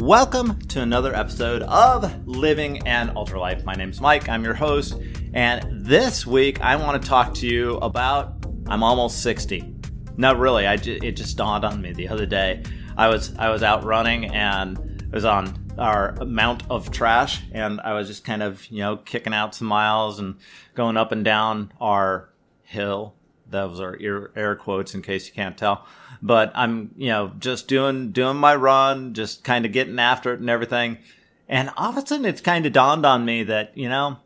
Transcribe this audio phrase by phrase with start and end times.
[0.00, 3.64] Welcome to another episode of Living an Ultra Life.
[3.64, 4.96] My name's Mike, I'm your host,
[5.34, 9.74] and this week I want to talk to you about I'm almost 60.
[10.16, 12.62] No, really, I ju- it just dawned on me the other day.
[12.96, 17.80] I was I was out running and I was on our amount of trash and
[17.80, 20.36] I was just kind of, you know, kicking out some miles and
[20.76, 22.30] going up and down our
[22.62, 23.14] hill.
[23.50, 25.86] Those are air, air quotes in case you can't tell.
[26.20, 30.40] But I'm, you know, just doing doing my run, just kind of getting after it
[30.40, 30.98] and everything.
[31.48, 34.18] And all of a sudden it's kind of dawned on me that, you know,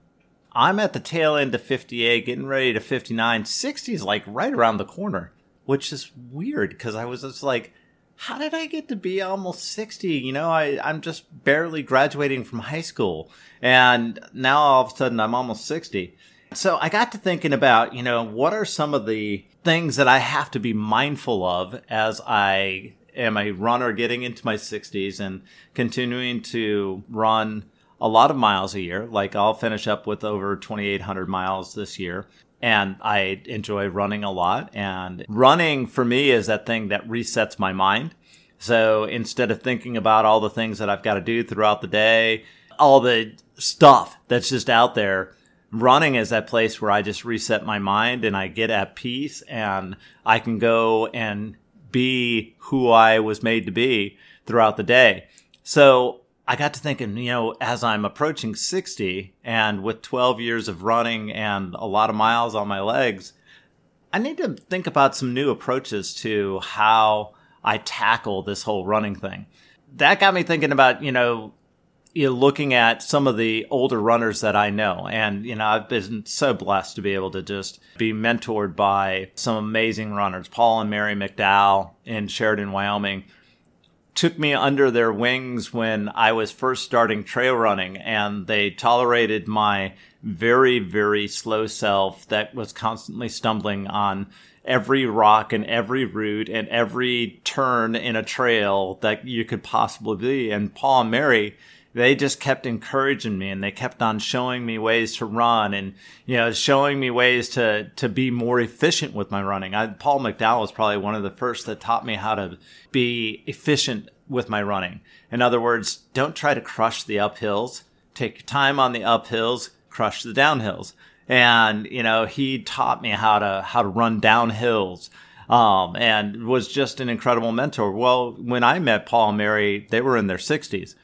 [0.52, 3.44] I'm at the tail end of 58, getting ready to 59.
[3.44, 5.32] 60 is like right around the corner,
[5.64, 7.72] which is weird because I was just like,
[8.16, 10.08] how did I get to be almost 60?
[10.08, 13.30] You know, I, I'm just barely graduating from high school.
[13.60, 16.16] And now all of a sudden I'm almost 60.
[16.54, 20.08] So I got to thinking about, you know, what are some of the things that
[20.08, 25.20] I have to be mindful of as I am a runner getting into my 60s
[25.20, 25.42] and
[25.74, 27.64] continuing to run
[28.00, 29.06] a lot of miles a year.
[29.06, 32.26] Like I'll finish up with over 2,800 miles this year.
[32.60, 34.70] And I enjoy running a lot.
[34.74, 38.14] And running for me is that thing that resets my mind.
[38.58, 41.88] So instead of thinking about all the things that I've got to do throughout the
[41.88, 42.44] day,
[42.78, 45.34] all the stuff that's just out there,
[45.72, 49.42] running is that place where I just reset my mind and I get at peace
[49.42, 51.56] and I can go and
[51.90, 55.28] be who I was made to be throughout the day.
[55.62, 60.68] So I got to thinking, you know, as I'm approaching 60 and with 12 years
[60.68, 63.32] of running and a lot of miles on my legs,
[64.12, 67.34] I need to think about some new approaches to how
[67.64, 69.46] I tackle this whole running thing.
[69.96, 71.54] That got me thinking about, you know,
[72.14, 75.08] you know, looking at some of the older runners that I know.
[75.10, 79.30] And, you know, I've been so blessed to be able to just be mentored by
[79.34, 80.48] some amazing runners.
[80.48, 83.24] Paul and Mary McDowell in Sheridan, Wyoming
[84.14, 89.48] took me under their wings when I was first starting trail running and they tolerated
[89.48, 94.26] my very, very slow self that was constantly stumbling on
[94.64, 100.16] every rock and every root and every turn in a trail that you could possibly
[100.16, 100.50] be.
[100.50, 101.56] And Paul and Mary,
[101.94, 105.94] they just kept encouraging me and they kept on showing me ways to run and
[106.24, 109.74] you know showing me ways to to be more efficient with my running.
[109.74, 112.58] I, Paul McDowell was probably one of the first that taught me how to
[112.90, 115.00] be efficient with my running.
[115.30, 117.82] In other words, don't try to crush the uphills.
[118.14, 120.94] Take your time on the uphills, crush the downhills.
[121.28, 125.10] And you know, he taught me how to how to run downhills.
[125.50, 127.90] Um, and was just an incredible mentor.
[127.90, 130.94] Well, when I met Paul and Mary, they were in their 60s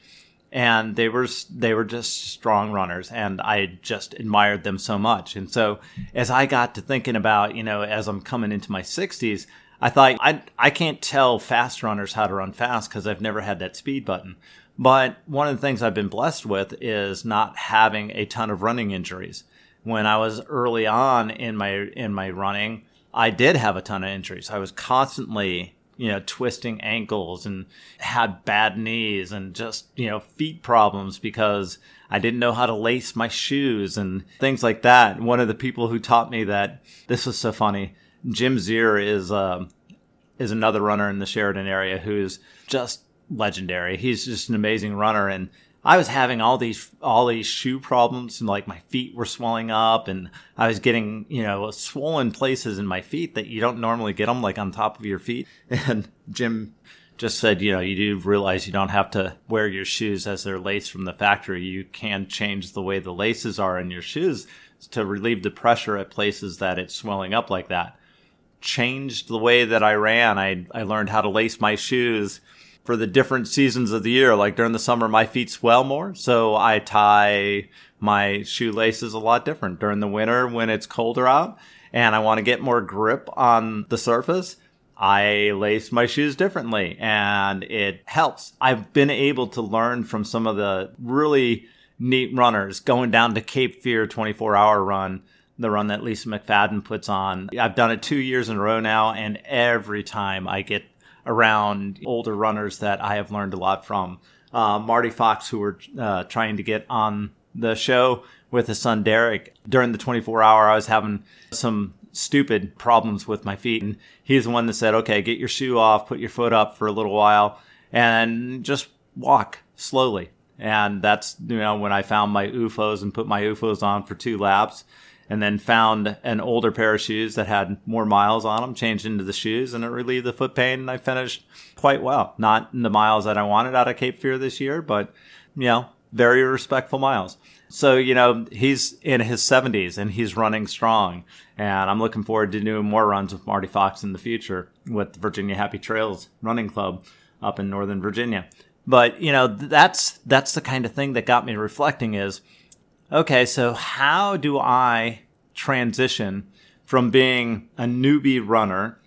[0.51, 5.35] and they were they were just strong runners and I just admired them so much.
[5.35, 5.79] And so
[6.13, 9.45] as I got to thinking about, you know, as I'm coming into my 60s,
[9.81, 13.41] I thought I I can't tell fast runners how to run fast cuz I've never
[13.41, 14.37] had that speed button.
[14.77, 18.63] But one of the things I've been blessed with is not having a ton of
[18.63, 19.43] running injuries.
[19.83, 22.83] When I was early on in my in my running,
[23.13, 24.49] I did have a ton of injuries.
[24.49, 27.65] I was constantly you know, twisting ankles and
[27.97, 31.77] had bad knees and just, you know, feet problems because
[32.09, 35.21] I didn't know how to lace my shoes and things like that.
[35.21, 37.95] One of the people who taught me that this was so funny.
[38.29, 39.71] Jim Zier is, um,
[40.37, 43.97] is another runner in the Sheridan area who's just legendary.
[43.97, 45.27] He's just an amazing runner.
[45.27, 45.49] And
[45.89, 49.71] I was having all these all these shoe problems, and like my feet were swelling
[49.71, 53.81] up, and I was getting you know swollen places in my feet that you don't
[53.81, 55.47] normally get them, like on top of your feet.
[55.71, 56.75] And Jim
[57.17, 60.43] just said, you know, you do realize you don't have to wear your shoes as
[60.43, 61.63] they're laced from the factory.
[61.63, 64.45] You can change the way the laces are in your shoes
[64.91, 67.97] to relieve the pressure at places that it's swelling up like that.
[68.61, 70.37] Changed the way that I ran.
[70.37, 72.41] I I learned how to lace my shoes
[72.89, 74.35] for the different seasons of the year.
[74.35, 77.69] Like during the summer, my feet swell more, so I tie
[77.99, 79.79] my shoelaces a lot different.
[79.79, 81.59] During the winter, when it's colder out
[81.93, 84.55] and I want to get more grip on the surface,
[84.97, 88.53] I lace my shoes differently and it helps.
[88.59, 91.67] I've been able to learn from some of the really
[91.99, 95.21] neat runners going down to Cape Fear 24 hour run,
[95.59, 97.51] the run that Lisa McFadden puts on.
[97.55, 100.88] I've done it two years in a row now, and every time I get
[101.25, 104.19] around older runners that I have learned a lot from.
[104.53, 109.03] Uh, Marty Fox, who were uh, trying to get on the show with his son
[109.03, 113.97] Derek during the 24 hour, I was having some stupid problems with my feet, and
[114.23, 116.87] he's the one that said, "Okay, get your shoe off, put your foot up for
[116.87, 117.59] a little while,
[117.91, 123.27] and just walk slowly." And that's you know when I found my OOFOS and put
[123.27, 124.83] my OOFOS on for two laps,
[125.29, 129.05] and then found an older pair of shoes that had more miles on them, changed
[129.05, 130.79] into the shoes, and it relieved the foot pain.
[130.79, 131.45] And I finished
[131.75, 132.33] quite well.
[132.37, 135.13] Not in the miles that I wanted out of Cape Fear this year, but,
[135.55, 137.37] you know, very respectful miles.
[137.67, 141.23] So, you know, he's in his 70s and he's running strong.
[141.55, 145.15] And I'm looking forward to doing more runs with Marty Fox in the future with
[145.17, 147.05] Virginia Happy Trails Running Club
[147.43, 148.49] up in Northern Virginia.
[148.87, 152.41] But, you know, that's that's the kind of thing that got me reflecting is
[153.11, 155.21] okay, so how do I
[155.53, 156.47] transition
[156.85, 158.99] from being a newbie runner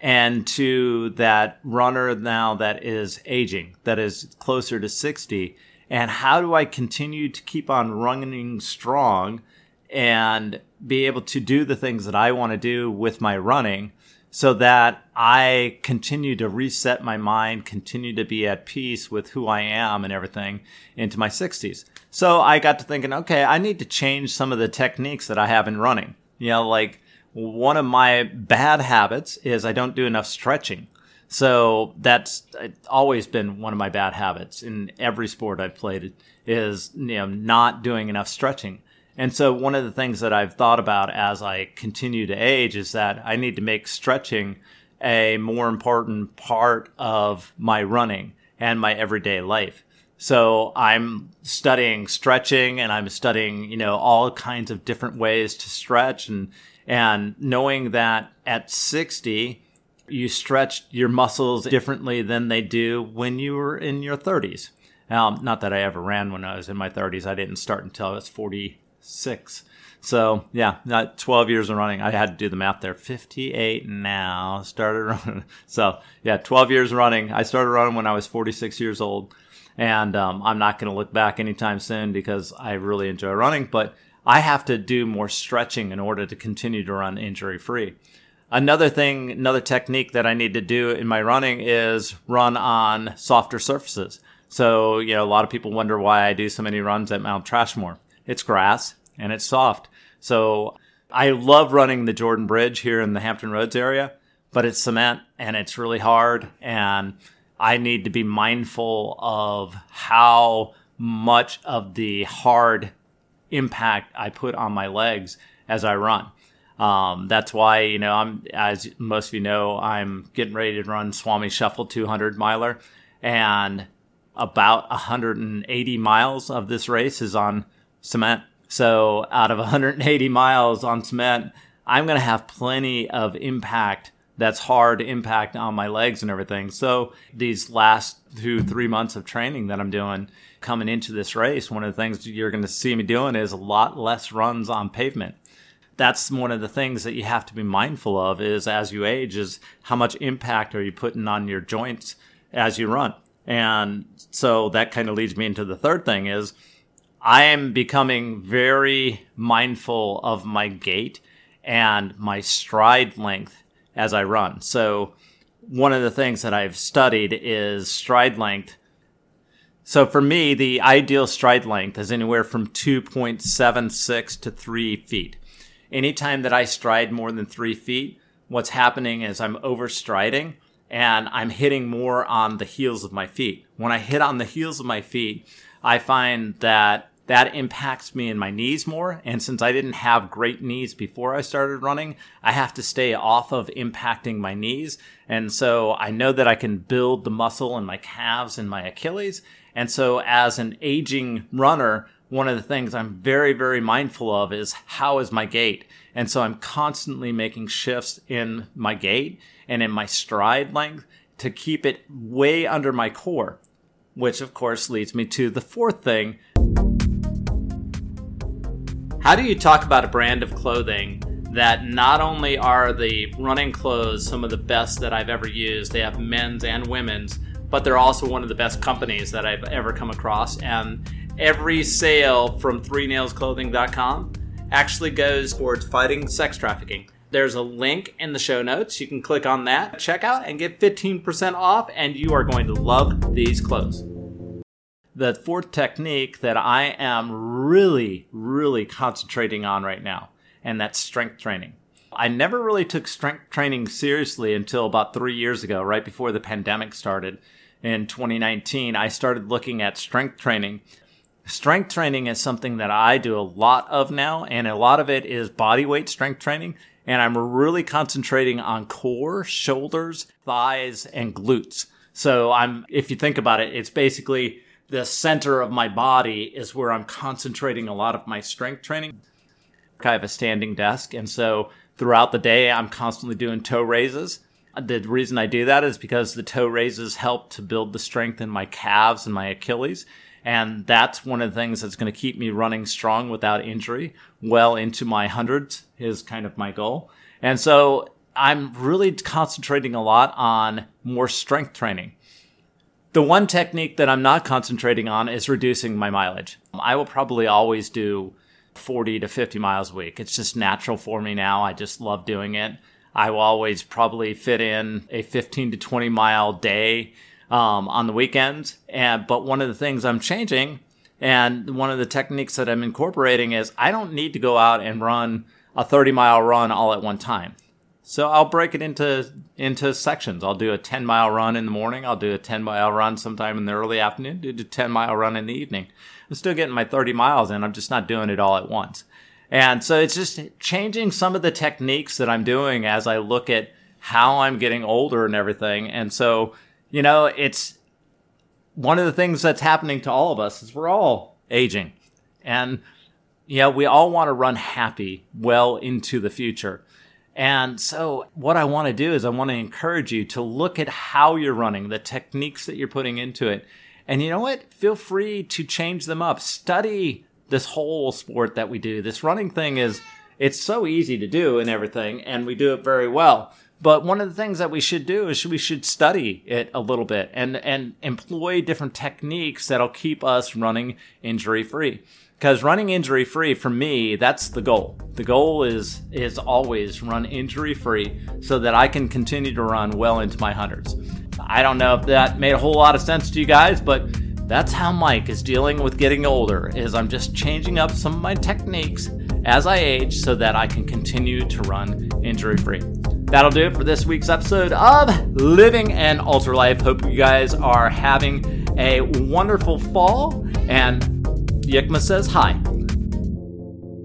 [0.00, 5.56] and to that runner now that is aging, that is closer to 60
[5.90, 9.42] and how do I continue to keep on running strong
[9.90, 13.92] and be able to do the things that I want to do with my running
[14.30, 19.46] so that I continue to reset my mind, continue to be at peace with who
[19.46, 20.60] I am and everything
[20.96, 21.84] into my 60s.
[22.10, 25.38] So I got to thinking, okay, I need to change some of the techniques that
[25.38, 26.14] I have in running.
[26.38, 27.00] You know, like
[27.32, 30.88] one of my bad habits is I don't do enough stretching.
[31.28, 36.14] So that's uh, always been one of my bad habits in every sport I've played
[36.46, 38.82] is you know not doing enough stretching.
[39.18, 42.76] And so one of the things that I've thought about as I continue to age
[42.76, 44.56] is that I need to make stretching
[45.02, 49.84] a more important part of my running and my everyday life.
[50.18, 55.68] So I'm studying stretching and I'm studying, you know, all kinds of different ways to
[55.68, 56.52] stretch and
[56.86, 59.62] and knowing that at 60
[60.08, 64.70] you stretch your muscles differently than they do when you were in your 30s.
[65.10, 67.26] Um, not that I ever ran when I was in my 30s.
[67.26, 68.28] I didn't start until I was
[69.00, 69.64] 46.
[70.00, 72.00] So yeah, not 12 years of running.
[72.00, 72.94] I had to do the math there.
[72.94, 74.62] 58 now.
[74.62, 75.44] Started running.
[75.66, 77.32] So yeah, 12 years running.
[77.32, 79.34] I started running when I was 46 years old,
[79.76, 83.66] and um, I'm not going to look back anytime soon because I really enjoy running.
[83.66, 83.94] But
[84.26, 87.94] I have to do more stretching in order to continue to run injury free.
[88.50, 93.14] Another thing, another technique that I need to do in my running is run on
[93.16, 94.20] softer surfaces.
[94.48, 97.20] So, you know, a lot of people wonder why I do so many runs at
[97.20, 97.98] Mount Trashmore.
[98.28, 99.88] It's grass and it's soft.
[100.20, 100.76] So
[101.10, 104.12] I love running the Jordan Bridge here in the Hampton Roads area,
[104.52, 106.48] but it's cement and it's really hard.
[106.60, 107.14] And
[107.58, 112.90] I need to be mindful of how much of the hard
[113.50, 115.38] impact I put on my legs
[115.68, 116.26] as I run.
[116.78, 120.88] Um, that's why, you know, I'm, as most of you know, I'm getting ready to
[120.88, 122.78] run Swami Shuffle 200 miler
[123.22, 123.86] and
[124.36, 127.64] about 180 miles of this race is on
[128.00, 128.42] cement.
[128.68, 131.52] So out of 180 miles on cement,
[131.86, 136.70] I'm going to have plenty of impact that's hard impact on my legs and everything.
[136.70, 140.30] So these last two, three months of training that I'm doing
[140.60, 143.50] coming into this race, one of the things you're going to see me doing is
[143.50, 145.34] a lot less runs on pavement
[145.98, 149.04] that's one of the things that you have to be mindful of is as you
[149.04, 152.14] age is how much impact are you putting on your joints
[152.52, 153.12] as you run
[153.46, 156.54] and so that kind of leads me into the third thing is
[157.20, 161.20] i am becoming very mindful of my gait
[161.64, 163.62] and my stride length
[163.96, 164.60] as i run.
[164.60, 165.14] So
[165.60, 168.76] one of the things that i've studied is stride length.
[169.84, 175.36] So for me the ideal stride length is anywhere from 2.76 to 3 feet.
[175.90, 180.54] Anytime that I stride more than three feet, what's happening is I'm overstriding
[180.90, 183.66] and I'm hitting more on the heels of my feet.
[183.76, 185.46] When I hit on the heels of my feet,
[185.82, 189.20] I find that that impacts me in my knees more.
[189.22, 193.12] And since I didn't have great knees before I started running, I have to stay
[193.12, 194.96] off of impacting my knees.
[195.28, 198.86] And so I know that I can build the muscle in my calves and my
[198.86, 199.42] Achilles.
[199.74, 204.50] And so as an aging runner, one of the things I'm very, very mindful of
[204.52, 205.84] is how is my gait?
[206.14, 211.04] And so I'm constantly making shifts in my gait and in my stride length
[211.38, 213.58] to keep it way under my core,
[214.18, 216.36] which of course leads me to the fourth thing.
[219.22, 221.22] How do you talk about a brand of clothing
[221.52, 225.92] that not only are the running clothes some of the best that I've ever used,
[225.92, 227.38] they have men's and women's,
[227.70, 230.60] but they're also one of the best companies that I've ever come across.
[230.62, 231.08] And
[231.38, 234.32] every sale from 3nailsclothing.com
[234.72, 237.08] actually goes towards fighting sex trafficking.
[237.30, 239.00] There's a link in the show notes.
[239.00, 242.66] You can click on that, check out, and get 15% off, and you are going
[242.68, 244.02] to love these clothes.
[245.14, 250.30] The fourth technique that I am really, really concentrating on right now,
[250.64, 251.74] and that's strength training.
[252.12, 256.40] I never really took strength training seriously until about three years ago, right before the
[256.40, 257.38] pandemic started
[257.82, 258.96] in 2019.
[258.96, 260.80] I started looking at strength training
[261.48, 265.08] Strength training is something that I do a lot of now, and a lot of
[265.08, 266.74] it is body weight strength training.
[267.08, 271.86] And I'm really concentrating on core, shoulders, thighs, and glutes.
[272.12, 274.60] So I'm, if you think about it, it's basically
[274.90, 279.22] the center of my body is where I'm concentrating a lot of my strength training.
[280.04, 284.40] I have a standing desk, and so throughout the day, I'm constantly doing toe raises.
[284.78, 288.42] The reason I do that is because the toe raises help to build the strength
[288.42, 290.04] in my calves and my Achilles.
[290.44, 294.14] And that's one of the things that's going to keep me running strong without injury
[294.42, 297.10] well into my hundreds is kind of my goal.
[297.42, 302.12] And so I'm really concentrating a lot on more strength training.
[303.12, 306.58] The one technique that I'm not concentrating on is reducing my mileage.
[306.72, 308.34] I will probably always do
[308.74, 310.20] 40 to 50 miles a week.
[310.20, 311.62] It's just natural for me now.
[311.62, 312.76] I just love doing it.
[313.14, 317.14] I will always probably fit in a 15 to 20 mile day
[317.50, 318.78] um, on the weekends.
[318.88, 320.80] And but one of the things I'm changing,
[321.20, 324.80] and one of the techniques that I'm incorporating is I don't need to go out
[324.80, 325.44] and run
[325.76, 327.54] a 30 mile run all at one time.
[328.02, 330.42] So I'll break it into into sections.
[330.42, 332.06] I'll do a 10 mile run in the morning.
[332.06, 334.40] I'll do a 10 mile run sometime in the early afternoon.
[334.40, 335.88] Do a 10 mile run in the evening.
[336.28, 337.62] I'm still getting my 30 miles in.
[337.62, 339.04] I'm just not doing it all at once.
[339.50, 343.48] And so it's just changing some of the techniques that I'm doing as I look
[343.48, 345.90] at how I'm getting older and everything.
[345.90, 346.54] And so
[346.90, 347.78] you know, it's
[348.74, 351.92] one of the things that's happening to all of us is we're all aging.
[352.42, 352.82] And,
[353.46, 356.84] yeah, we all want to run happy well into the future.
[357.34, 360.78] And so, what I want to do is, I want to encourage you to look
[360.78, 363.64] at how you're running, the techniques that you're putting into it.
[364.08, 364.72] And you know what?
[364.72, 366.40] Feel free to change them up.
[366.40, 369.02] Study this whole sport that we do.
[369.02, 370.00] This running thing is,
[370.38, 373.52] it's so easy to do and everything, and we do it very well.
[373.80, 376.80] But one of the things that we should do is we should study it a
[376.80, 382.02] little bit and, and employ different techniques that'll keep us running injury free.
[382.38, 384.96] Because running injury free for me, that's the goal.
[385.14, 389.90] The goal is is always run injury free so that I can continue to run
[389.90, 390.94] well into my hundreds.
[391.40, 394.06] I don't know if that made a whole lot of sense to you guys, but
[394.48, 398.20] that's how Mike is dealing with getting older is I'm just changing up some of
[398.20, 399.10] my techniques
[399.44, 402.80] as I age so that I can continue to run injury free.
[403.30, 406.80] That'll do it for this week's episode of Living an Ultra Life.
[406.80, 410.46] Hope you guys are having a wonderful fall.
[410.68, 411.02] And
[411.62, 412.58] Yikma says hi.